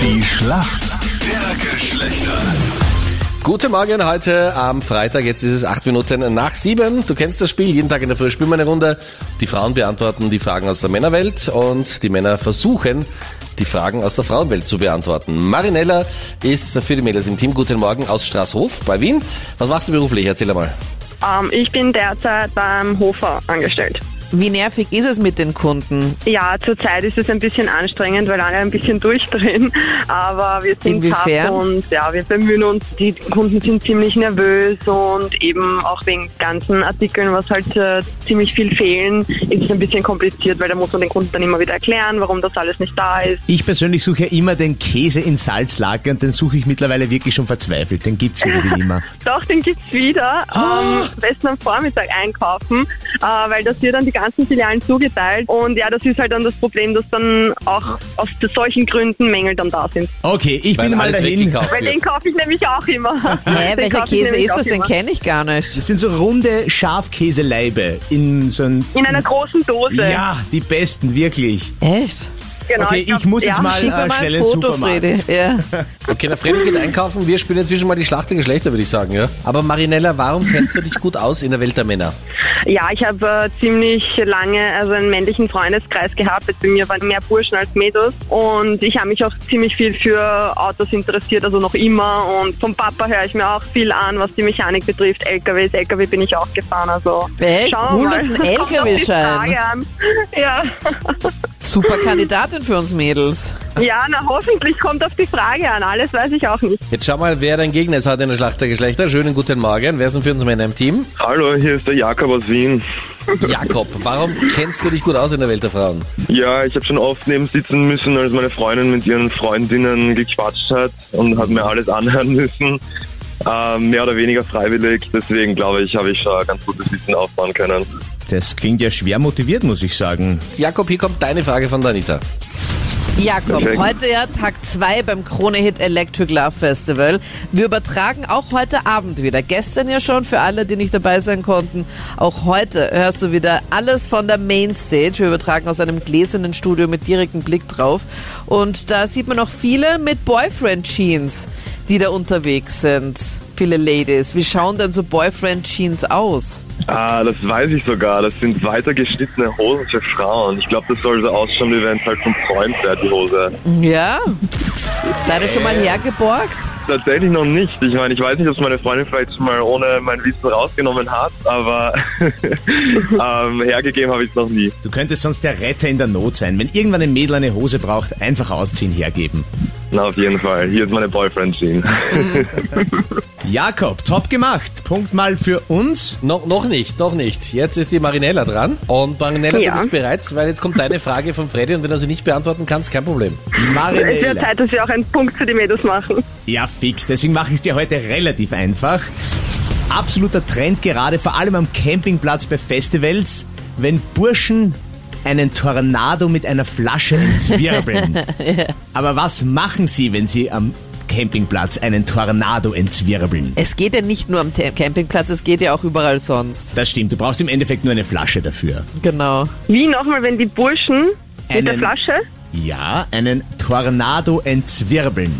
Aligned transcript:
Die 0.00 0.22
Schlacht 0.22 0.98
der 1.20 1.70
Geschlechter. 1.70 2.38
Guten 3.42 3.72
Morgen 3.72 4.04
heute 4.04 4.54
am 4.54 4.80
Freitag. 4.80 5.24
Jetzt 5.24 5.42
ist 5.42 5.52
es 5.52 5.64
acht 5.64 5.84
Minuten 5.84 6.32
nach 6.32 6.52
sieben. 6.52 7.04
Du 7.04 7.14
kennst 7.14 7.40
das 7.40 7.50
Spiel. 7.50 7.66
Jeden 7.66 7.88
Tag 7.88 8.02
in 8.02 8.08
der 8.08 8.16
Früh 8.16 8.30
spielen 8.30 8.48
wir 8.48 8.54
eine 8.54 8.64
Runde. 8.64 8.98
Die 9.40 9.46
Frauen 9.46 9.74
beantworten 9.74 10.30
die 10.30 10.38
Fragen 10.38 10.68
aus 10.68 10.80
der 10.80 10.88
Männerwelt 10.90 11.48
und 11.48 12.02
die 12.02 12.08
Männer 12.08 12.38
versuchen, 12.38 13.04
die 13.58 13.64
Fragen 13.64 14.02
aus 14.02 14.14
der 14.16 14.24
Frauenwelt 14.24 14.66
zu 14.66 14.78
beantworten. 14.78 15.36
Marinella 15.36 16.06
ist 16.42 16.78
für 16.80 16.96
die 16.96 17.02
Mädels 17.02 17.28
im 17.28 17.36
Team. 17.36 17.52
Guten 17.52 17.78
Morgen 17.78 18.08
aus 18.08 18.26
Straßhof 18.26 18.80
bei 18.86 19.00
Wien. 19.00 19.22
Was 19.58 19.68
machst 19.68 19.88
du 19.88 19.92
beruflich? 19.92 20.26
Erzähl 20.26 20.48
einmal. 20.48 20.72
Ähm, 21.22 21.50
ich 21.52 21.70
bin 21.70 21.92
derzeit 21.92 22.54
beim 22.54 22.98
Hofer 22.98 23.40
angestellt. 23.46 23.98
Wie 24.32 24.48
nervig 24.48 24.88
ist 24.90 25.04
es 25.04 25.18
mit 25.18 25.38
den 25.38 25.52
Kunden? 25.52 26.16
Ja, 26.24 26.56
zurzeit 26.64 27.04
ist 27.04 27.18
es 27.18 27.28
ein 27.28 27.38
bisschen 27.38 27.68
anstrengend, 27.68 28.28
weil 28.28 28.40
alle 28.40 28.56
ein 28.56 28.70
bisschen 28.70 28.98
durchdrehen. 29.00 29.70
Aber 30.08 30.64
wir 30.64 30.74
sind 30.82 31.04
Inwiefern? 31.04 31.46
tough 31.48 31.62
und 31.62 31.90
ja, 31.90 32.12
wir 32.12 32.24
bemühen 32.24 32.62
uns. 32.62 32.84
Die 32.98 33.12
Kunden 33.12 33.60
sind 33.60 33.82
ziemlich 33.82 34.16
nervös 34.16 34.78
und 34.86 35.40
eben 35.42 35.80
auch 35.84 36.04
wegen 36.06 36.30
ganzen 36.38 36.82
Artikeln, 36.82 37.32
was 37.32 37.50
halt 37.50 37.76
äh, 37.76 38.00
ziemlich 38.26 38.54
viel 38.54 38.74
fehlen, 38.74 39.20
ist 39.50 39.64
es 39.64 39.70
ein 39.70 39.78
bisschen 39.78 40.02
kompliziert, 40.02 40.58
weil 40.58 40.68
da 40.68 40.74
muss 40.74 40.90
man 40.92 41.02
den 41.02 41.10
Kunden 41.10 41.30
dann 41.32 41.42
immer 41.42 41.60
wieder 41.60 41.74
erklären, 41.74 42.18
warum 42.20 42.40
das 42.40 42.56
alles 42.56 42.78
nicht 42.78 42.92
da 42.96 43.20
ist. 43.20 43.42
Ich 43.46 43.64
persönlich 43.66 44.02
suche 44.02 44.24
ja 44.24 44.28
immer 44.30 44.54
den 44.54 44.78
Käse 44.78 45.20
in 45.20 45.36
Salzlake 45.36 46.10
und 46.10 46.22
den 46.22 46.32
suche 46.32 46.56
ich 46.56 46.64
mittlerweile 46.66 47.10
wirklich 47.10 47.34
schon 47.34 47.46
verzweifelt. 47.46 48.06
Den 48.06 48.16
gibt's 48.16 48.44
irgendwie 48.46 48.74
nicht 48.76 48.86
mehr. 48.86 49.02
Doch, 49.24 49.44
den 49.44 49.60
gibt's 49.60 49.92
wieder. 49.92 50.44
Ähm, 50.54 50.60
am 51.12 51.20
besten 51.20 51.48
am 51.48 51.58
Vormittag 51.58 52.08
einkaufen, 52.22 52.86
äh, 53.20 53.50
weil 53.50 53.62
das 53.62 53.80
wird 53.82 53.94
dann 53.94 54.06
die 54.06 54.12
ganzen 54.22 54.46
Filialen 54.46 54.80
zugeteilt. 54.80 55.48
Und 55.48 55.76
ja, 55.76 55.90
das 55.90 56.04
ist 56.04 56.18
halt 56.18 56.32
dann 56.32 56.44
das 56.44 56.54
Problem, 56.54 56.94
dass 56.94 57.08
dann 57.10 57.52
auch 57.64 57.98
aus 58.16 58.28
solchen 58.54 58.86
Gründen 58.86 59.30
Mängel 59.30 59.54
dann 59.56 59.70
da 59.70 59.88
sind. 59.92 60.08
Okay, 60.22 60.60
ich 60.62 60.78
Weil 60.78 60.90
bin 60.90 60.98
mal 60.98 61.12
dahin. 61.12 61.52
Weil 61.52 61.84
den 61.84 62.00
kaufe 62.00 62.28
ich 62.28 62.34
nämlich 62.34 62.60
auch 62.66 62.86
immer. 62.86 63.38
Hä, 63.44 63.76
welcher 63.76 64.04
Käse 64.04 64.36
ist 64.36 64.56
das? 64.56 64.64
Den 64.64 64.76
immer. 64.76 64.86
kenne 64.86 65.10
ich 65.10 65.20
gar 65.20 65.44
nicht. 65.44 65.76
Das 65.76 65.86
sind 65.86 65.98
so 65.98 66.16
runde 66.16 66.70
Schafkäseleibe 66.70 67.98
in 68.10 68.50
so 68.50 68.64
ein... 68.64 68.84
In 68.94 69.06
einer 69.06 69.22
großen 69.22 69.62
Dose. 69.62 70.02
Ja, 70.10 70.40
die 70.52 70.60
besten, 70.60 71.14
wirklich. 71.14 71.72
Echt? 71.80 72.28
Genau. 72.74 72.86
Okay, 72.86 73.04
glaub, 73.04 73.20
ich 73.20 73.26
muss 73.26 73.44
jetzt 73.44 73.56
ja. 73.56 73.62
mal 73.62 73.70
Schick 73.72 73.88
äh, 73.88 73.90
mal 73.90 74.12
schnell 74.12 74.34
ein 74.34 74.40
ins 74.40 74.50
Foto, 74.50 74.72
Supermarkt. 74.72 75.04
Fredi. 75.04 75.32
Ja. 75.32 75.58
Okay, 76.08 76.26
der 76.26 76.36
Freddy 76.36 76.64
geht 76.64 76.76
einkaufen. 76.76 77.26
Wir 77.26 77.38
spielen 77.38 77.60
inzwischen 77.60 77.86
mal 77.86 77.94
die 77.94 78.04
Schlacht 78.04 78.28
der 78.28 78.36
Geschlechter, 78.36 78.72
würde 78.72 78.82
ich 78.82 78.88
sagen. 78.88 79.12
Ja? 79.12 79.28
Aber 79.44 79.62
Marinella, 79.62 80.18
warum 80.18 80.44
kennst 80.46 80.74
du 80.74 80.80
dich 80.80 80.94
gut 80.96 81.16
aus 81.16 81.42
in 81.42 81.52
der 81.52 81.60
Welt 81.60 81.76
der 81.76 81.84
Männer? 81.84 82.12
Ja, 82.66 82.88
ich 82.92 83.04
habe 83.04 83.44
äh, 83.46 83.60
ziemlich 83.60 84.16
lange 84.16 84.74
also 84.74 84.92
einen 84.92 85.10
männlichen 85.10 85.48
Freundeskreis 85.48 86.14
gehabt. 86.16 86.46
Bei 86.60 86.68
mir 86.68 86.88
waren 86.88 87.06
mehr 87.06 87.20
Burschen 87.28 87.56
als 87.56 87.74
Mädels. 87.74 88.14
Und 88.28 88.82
ich 88.82 88.96
habe 88.96 89.08
mich 89.08 89.24
auch 89.24 89.32
ziemlich 89.48 89.76
viel 89.76 89.94
für 89.94 90.56
Autos 90.56 90.92
interessiert, 90.92 91.44
also 91.44 91.60
noch 91.60 91.74
immer. 91.74 92.26
Und 92.42 92.54
vom 92.56 92.74
Papa 92.74 93.06
höre 93.06 93.24
ich 93.24 93.34
mir 93.34 93.48
auch 93.48 93.62
viel 93.62 93.92
an, 93.92 94.18
was 94.18 94.34
die 94.34 94.42
Mechanik 94.42 94.84
betrifft. 94.84 95.24
LKWs, 95.24 95.72
LKW 95.72 96.06
bin 96.06 96.22
ich 96.22 96.36
auch 96.36 96.52
gefahren. 96.52 96.90
Also 96.90 97.28
wir 97.38 97.68
Cool, 97.92 98.04
mal. 98.04 98.16
das 98.16 98.24
ist 98.24 98.40
ein 98.40 98.46
LKW-Schein. 98.46 99.86
Ja. 100.36 100.62
Super 101.62 101.96
Kandidatin 101.98 102.62
für 102.62 102.76
uns 102.76 102.92
Mädels. 102.92 103.44
ja, 103.80 104.04
na 104.10 104.18
hoffentlich 104.28 104.78
kommt 104.78 105.02
auf 105.04 105.14
die 105.14 105.26
Frage 105.26 105.70
an. 105.70 105.82
Alles 105.82 106.12
weiß 106.12 106.32
ich 106.32 106.46
auch 106.46 106.60
nicht. 106.60 106.78
Jetzt 106.90 107.06
schau 107.06 107.16
mal, 107.16 107.40
wer 107.40 107.56
dein 107.56 107.72
Gegner 107.72 107.98
ist 107.98 108.06
heute 108.06 108.24
in 108.24 108.28
der 108.30 108.36
Schlacht 108.36 108.60
der 108.60 108.68
Geschlechter. 108.68 109.08
Schönen 109.08 109.32
guten 109.34 109.58
Morgen. 109.58 109.98
Wer 109.98 110.10
sind 110.10 110.22
für 110.22 110.32
uns 110.32 110.44
Männer 110.44 110.64
im 110.64 110.74
Team? 110.74 111.06
Hallo, 111.18 111.54
hier 111.54 111.76
ist 111.76 111.86
der 111.86 111.94
Jakob 111.94 112.30
aus 112.30 112.48
Wien. 112.48 112.82
Jakob, 113.48 113.86
warum 114.02 114.36
kennst 114.54 114.84
du 114.84 114.90
dich 114.90 115.02
gut 115.02 115.14
aus 115.14 115.32
in 115.32 115.40
der 115.40 115.48
Welt 115.48 115.62
der 115.62 115.70
Frauen? 115.70 116.04
Ja, 116.28 116.64
ich 116.64 116.74
habe 116.74 116.84
schon 116.84 116.98
oft 116.98 117.26
neben 117.28 117.46
sitzen 117.46 117.86
müssen, 117.86 118.16
als 118.18 118.32
meine 118.32 118.50
Freundin 118.50 118.90
mit 118.90 119.06
ihren 119.06 119.30
Freundinnen 119.30 120.14
gequatscht 120.14 120.70
hat 120.72 120.90
und 121.12 121.38
hat 121.38 121.48
mir 121.48 121.64
alles 121.64 121.88
anhören 121.88 122.32
müssen. 122.34 122.80
Ähm, 123.44 123.90
mehr 123.90 124.02
oder 124.04 124.14
weniger 124.16 124.42
freiwillig, 124.44 125.08
deswegen 125.12 125.54
glaube 125.54 125.82
ich, 125.82 125.96
habe 125.96 126.10
ich 126.10 126.20
schon 126.22 126.40
ein 126.40 126.46
ganz 126.46 126.64
gutes 126.66 126.90
Wissen 126.92 127.14
aufbauen 127.14 127.52
können. 127.54 127.84
Das 128.32 128.56
klingt 128.56 128.80
ja 128.80 128.90
schwer 128.90 129.18
motiviert, 129.18 129.62
muss 129.62 129.82
ich 129.82 129.94
sagen. 129.94 130.40
Jakob, 130.56 130.88
hier 130.88 130.96
kommt 130.96 131.22
deine 131.22 131.44
Frage 131.44 131.68
von 131.68 131.82
der 131.82 131.90
Anita. 131.90 132.18
Jakob, 133.18 133.62
heute 133.76 134.08
ja 134.10 134.26
Tag 134.26 134.54
2 134.64 135.02
beim 135.02 135.22
Krone 135.22 135.58
Hit 135.58 135.82
Electric 135.82 136.32
Love 136.32 136.52
Festival. 136.52 137.20
Wir 137.52 137.66
übertragen 137.66 138.24
auch 138.24 138.50
heute 138.52 138.86
Abend 138.86 139.22
wieder. 139.22 139.42
Gestern 139.42 139.90
ja 139.90 140.00
schon 140.00 140.24
für 140.24 140.40
alle, 140.40 140.64
die 140.64 140.76
nicht 140.76 140.94
dabei 140.94 141.20
sein 141.20 141.42
konnten. 141.42 141.84
Auch 142.16 142.46
heute 142.46 142.88
hörst 142.90 143.20
du 143.20 143.32
wieder 143.32 143.60
alles 143.68 144.06
von 144.06 144.26
der 144.28 144.38
Mainstage. 144.38 145.18
Wir 145.18 145.26
übertragen 145.26 145.68
aus 145.68 145.78
einem 145.78 146.00
gläsernen 146.00 146.54
Studio 146.54 146.88
mit 146.88 147.06
direktem 147.06 147.42
Blick 147.42 147.68
drauf. 147.68 148.00
Und 148.46 148.90
da 148.90 149.08
sieht 149.08 149.28
man 149.28 149.40
auch 149.40 149.50
viele 149.50 149.98
mit 149.98 150.24
Boyfriend 150.24 150.86
Jeans, 150.86 151.48
die 151.90 151.98
da 151.98 152.08
unterwegs 152.08 152.80
sind. 152.80 153.20
Viele 153.62 153.76
Ladies. 153.76 154.34
Wie 154.34 154.42
schauen 154.42 154.76
denn 154.76 154.92
so 154.92 155.04
Boyfriend 155.04 155.64
Jeans 155.64 156.02
aus? 156.02 156.64
Ah, 156.88 157.22
das 157.22 157.36
weiß 157.46 157.70
ich 157.70 157.84
sogar. 157.84 158.20
Das 158.20 158.34
sind 158.40 158.60
weiter 158.64 158.92
geschnittene 158.92 159.56
Hosen 159.56 159.86
für 159.86 160.00
Frauen. 160.00 160.58
Ich 160.58 160.68
glaube, 160.68 160.84
das 160.88 161.00
soll 161.00 161.22
so 161.22 161.28
ausschauen, 161.28 161.70
wie 161.72 161.80
wenn 161.80 161.96
es 161.96 162.04
halt 162.04 162.18
vom 162.24 162.34
Freund 162.48 162.74
wäre, 162.82 162.96
die 163.00 163.08
Hose. 163.08 163.52
Ja? 163.80 164.18
Deine 165.28 165.48
schon 165.48 165.62
mal 165.62 165.76
hergeborgt? 165.76 166.58
Tatsächlich 166.88 167.30
noch 167.30 167.44
nicht. 167.44 167.72
Ich 167.80 167.94
meine, 167.94 168.14
ich 168.14 168.18
weiß 168.18 168.36
nicht, 168.36 168.48
ob 168.48 168.58
meine 168.58 168.80
Freundin 168.80 169.06
vielleicht 169.06 169.32
schon 169.36 169.46
mal 169.46 169.60
ohne 169.60 170.00
mein 170.00 170.24
Wissen 170.24 170.48
rausgenommen 170.48 171.08
hat, 171.08 171.30
aber 171.44 171.94
ähm, 172.20 173.62
hergegeben 173.62 174.12
habe 174.12 174.24
ich 174.24 174.30
es 174.30 174.34
noch 174.34 174.48
nie. 174.48 174.72
Du 174.82 174.90
könntest 174.90 175.22
sonst 175.22 175.44
der 175.44 175.60
Retter 175.60 175.88
in 175.88 175.98
der 175.98 176.08
Not 176.08 176.36
sein. 176.36 176.58
Wenn 176.58 176.70
irgendwann 176.72 177.02
ein 177.02 177.12
Mädel 177.12 177.36
eine 177.36 177.54
Hose 177.54 177.78
braucht, 177.78 178.20
einfach 178.20 178.50
ausziehen, 178.50 178.90
hergeben. 178.90 179.44
Na, 179.94 180.04
auf 180.04 180.16
jeden 180.16 180.38
Fall. 180.38 180.68
Hier 180.70 180.84
ist 180.84 180.90
meine 180.90 181.06
Boyfriend-Jeans. 181.08 181.84
Jakob, 183.50 184.02
top 184.06 184.30
gemacht. 184.30 184.84
Punkt 184.84 185.12
mal 185.12 185.36
für 185.36 185.60
uns. 185.68 186.18
No, 186.22 186.42
noch 186.46 186.66
nicht, 186.66 186.98
noch 186.98 187.12
nicht. 187.12 187.52
Jetzt 187.52 187.76
ist 187.76 187.92
die 187.92 188.00
Marinella 188.00 188.46
dran. 188.46 188.78
Und 188.86 189.20
Marinella, 189.20 189.58
Ja. 189.58 189.74
du 189.74 189.78
bist 189.80 189.90
bereit, 189.90 190.34
weil 190.34 190.48
jetzt 190.48 190.62
kommt 190.62 190.78
deine 190.80 190.98
Frage 190.98 191.34
von 191.34 191.46
Freddy 191.48 191.74
und 191.74 191.82
wenn 191.82 191.90
du 191.90 191.98
sie 191.98 192.06
nicht 192.06 192.24
beantworten 192.24 192.64
kannst, 192.64 192.90
kein 192.90 193.04
Problem. 193.04 193.36
Es 193.48 193.52
wird 193.58 193.74
Marinella. 193.74 194.40
Zeit, 194.40 194.60
dass 194.60 194.70
wir 194.72 194.82
auch 194.82 194.88
einen 194.88 195.04
Punkt 195.04 195.36
für 195.36 195.44
die 195.44 195.54
Mädels 195.54 195.82
machen. 195.84 196.24
Ja, 196.46 196.66
fix. 196.66 197.06
Deswegen 197.06 197.34
mache 197.34 197.48
ich 197.48 197.56
es 197.56 197.62
dir 197.62 197.74
heute 197.74 197.96
relativ 197.96 198.54
einfach. 198.54 199.02
Absoluter 199.90 200.46
Trend 200.46 200.80
gerade, 200.80 201.18
vor 201.18 201.36
allem 201.38 201.54
am 201.54 201.68
Campingplatz 201.74 202.46
bei 202.46 202.56
Festivals, 202.56 203.46
wenn 203.76 204.00
Burschen 204.14 204.74
einen 205.24 205.52
Tornado 205.54 206.28
mit 206.28 206.44
einer 206.46 206.64
Flasche 206.64 207.16
entzwirbeln. 207.16 208.20
Aber 208.92 209.16
was 209.16 209.42
machen 209.44 209.86
sie, 209.86 210.12
wenn 210.12 210.26
sie 210.26 210.50
am 210.50 210.74
Campingplatz 211.08 211.78
einen 211.78 212.06
Tornado 212.06 212.72
entzwirbeln? 212.72 213.52
Es 213.56 213.76
geht 213.76 213.94
ja 213.94 214.00
nicht 214.00 214.28
nur 214.28 214.40
am 214.40 214.52
Campingplatz, 214.54 215.28
es 215.30 215.44
geht 215.44 215.60
ja 215.60 215.74
auch 215.74 215.84
überall 215.84 216.18
sonst. 216.18 216.76
Das 216.76 216.90
stimmt, 216.90 217.12
du 217.12 217.16
brauchst 217.16 217.40
im 217.40 217.48
Endeffekt 217.48 217.84
nur 217.84 217.92
eine 217.92 218.04
Flasche 218.04 218.40
dafür. 218.42 218.84
Genau. 219.02 219.44
Wie 219.68 219.86
nochmal, 219.86 220.22
wenn 220.22 220.38
die 220.38 220.46
Burschen 220.46 221.08
mit 221.48 221.64
der 221.66 221.72
Einen- 221.72 221.78
Flasche? 221.78 222.14
Ja, 222.52 223.06
einen 223.10 223.42
Tornado 223.58 224.40
entzwirbeln. 224.44 225.32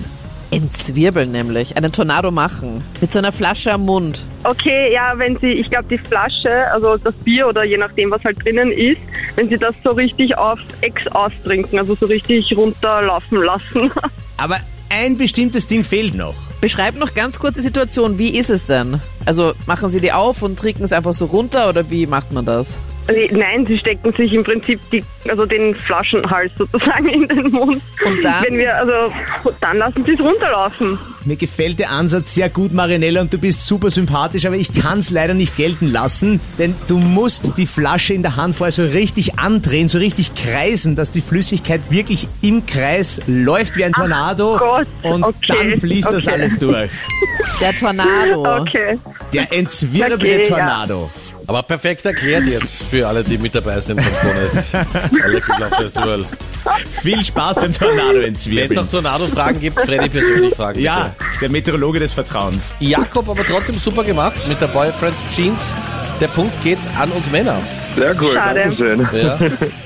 Entzwirbeln 0.51 1.33
nämlich. 1.33 1.77
Einen 1.77 1.93
Tornado 1.93 2.31
machen. 2.31 2.83
Mit 3.01 3.11
so 3.13 3.19
einer 3.19 3.33
Flasche 3.33 3.73
am 3.73 3.87
Mund. 3.87 4.23
Okay, 4.45 4.93
ja, 4.93 5.15
wenn 5.17 5.39
sie, 5.41 5.47
ich 5.53 5.69
glaube, 5.71 5.87
die 5.91 5.99
Flasche, 5.99 6.71
also 6.73 6.97
das 6.99 7.15
Bier 7.25 7.49
oder 7.49 7.65
je 7.65 7.79
nachdem, 7.79 8.11
was 8.11 8.23
halt 8.25 8.43
drinnen 8.45 8.71
ist, 8.71 8.99
wenn 9.37 9.49
sie 9.49 9.59
das 9.59 9.75
so 9.83 9.91
richtig 9.91 10.37
auf 10.37 10.59
Ex 10.81 11.07
austrinken, 11.09 11.79
also 11.79 11.95
so 11.95 12.07
richtig 12.07 12.57
runterlaufen 12.57 13.43
lassen. 13.43 13.91
Aber 14.37 14.59
ein 14.89 15.17
bestimmtes 15.17 15.67
Ding 15.67 15.85
fehlt 15.85 16.15
noch. 16.15 16.35
Beschreib 16.61 16.97
noch 16.97 17.15
ganz 17.15 17.39
kurz 17.39 17.55
die 17.55 17.63
Situation. 17.63 18.19
Wie 18.19 18.37
ist 18.37 18.51
es 18.51 18.67
denn? 18.67 19.01
Also 19.25 19.53
machen 19.67 19.89
Sie 19.89 20.01
die 20.01 20.13
auf 20.13 20.43
und 20.43 20.59
trinken 20.59 20.85
es 20.85 20.93
einfach 20.93 21.13
so 21.13 21.27
runter 21.27 21.69
oder 21.69 21.91
wie 21.91 22.07
macht 22.07 22.33
man 22.33 22.45
das? 22.45 22.79
Nee, 23.11 23.31
Nein, 23.33 23.67
sie 23.67 23.79
stecken 23.79 24.13
sich 24.13 24.33
im 24.33 24.45
Prinzip 24.45 24.81
die, 24.91 25.05
also 25.29 25.45
den 25.45 25.75
Flaschenhals 25.75 26.53
sozusagen 26.57 27.09
in 27.09 27.29
den 27.29 27.51
Mund. 27.51 27.81
Und 28.05 28.25
dann? 28.25 28.45
Wenn 28.45 28.59
wir, 28.59 28.77
also, 28.77 29.13
dann 29.61 29.79
lassen 29.79 30.05
sie 30.05 30.13
es 30.13 30.21
runterlaufen. 30.21 30.99
Mir 31.25 31.37
gefällt 31.37 31.79
der 31.79 31.91
Ansatz 31.91 32.35
sehr 32.35 32.49
gut, 32.49 32.73
Marinella, 32.73 33.21
und 33.21 33.33
du 33.33 33.39
bist 33.39 33.67
super 33.67 33.91
sympathisch, 33.91 34.47
aber 34.47 34.57
ich 34.57 34.73
kann 34.75 34.99
es 34.99 35.11
leider 35.11 35.35
nicht 35.35 35.57
gelten 35.57 35.87
lassen, 35.87 36.41
denn 36.59 36.75
du 36.89 36.99
musst 36.99 37.57
die 37.57 37.67
Flasche 37.67 38.15
in 38.15 38.23
der 38.23 38.37
Hand 38.37 38.55
vorher 38.55 38.73
so 38.73 38.85
richtig 38.85 39.39
andrehen, 39.39 39.89
so 39.89 39.99
richtig 39.99 40.35
kreisen, 40.35 40.97
dass 40.97 41.13
die 41.13 41.21
Flüssigkeit 41.21 41.81
wirklich 41.91 42.29
im 42.41 42.67
Kreis 42.67 43.21
läuft 43.27 43.77
wie 43.77 43.85
ein 43.85 43.93
Tornado 43.93 44.59
Gott, 44.59 44.87
und 45.03 45.23
okay, 45.25 45.37
dann 45.49 45.81
fließt 45.81 46.13
das 46.13 46.27
okay. 46.27 46.37
alles 46.37 46.59
durch. 46.59 46.91
Der 47.61 47.73
Tornado. 47.73 48.61
Okay. 48.63 48.99
Der 49.33 49.53
entzwirbelte 49.53 50.53
Okay, 50.53 50.57
ja. 50.57 51.09
Aber 51.47 51.63
perfekt 51.63 52.05
erklärt 52.05 52.47
jetzt 52.47 52.83
für 52.85 53.07
alle, 53.07 53.23
die 53.25 53.39
mit 53.39 53.55
dabei 53.55 53.81
sind 53.81 54.01
vom 54.01 54.13
Kronet 54.15 55.25
Electric 55.25 55.61
Love 55.61 55.75
Festival. 55.77 56.25
Viel 57.03 57.25
Spaß 57.25 57.57
beim 57.57 57.73
Tornado 57.73 58.21
Wenn 58.21 58.35
es 58.35 58.77
noch 58.77 58.89
Tornado-Fragen 58.89 59.61
gibt, 59.61 59.81
Freddy 59.81 60.09
persönlich 60.09 60.55
fragen. 60.55 60.75
bitte. 60.75 60.85
Ja, 60.87 61.15
der 61.41 61.51
Meteorologe 61.51 61.99
des 61.99 62.13
Vertrauens. 62.13 62.75
Jakob 62.81 63.29
aber 63.29 63.45
trotzdem 63.45 63.77
super 63.79 64.05
gemacht 64.05 64.47
mit 64.49 64.61
der 64.61 64.69
Boyfriend 64.69 65.17
Jeans. 65.35 65.73
Der 66.21 66.29
Punkt 66.29 66.61
geht 66.63 66.79
an 66.99 67.11
uns 67.11 67.29
Männer. 67.33 67.59
Sehr 67.97 68.15
cool, 68.23 68.35
Schade. 68.35 68.61
danke 68.61 68.77
schön. 68.77 69.09
Ja. 69.13 69.39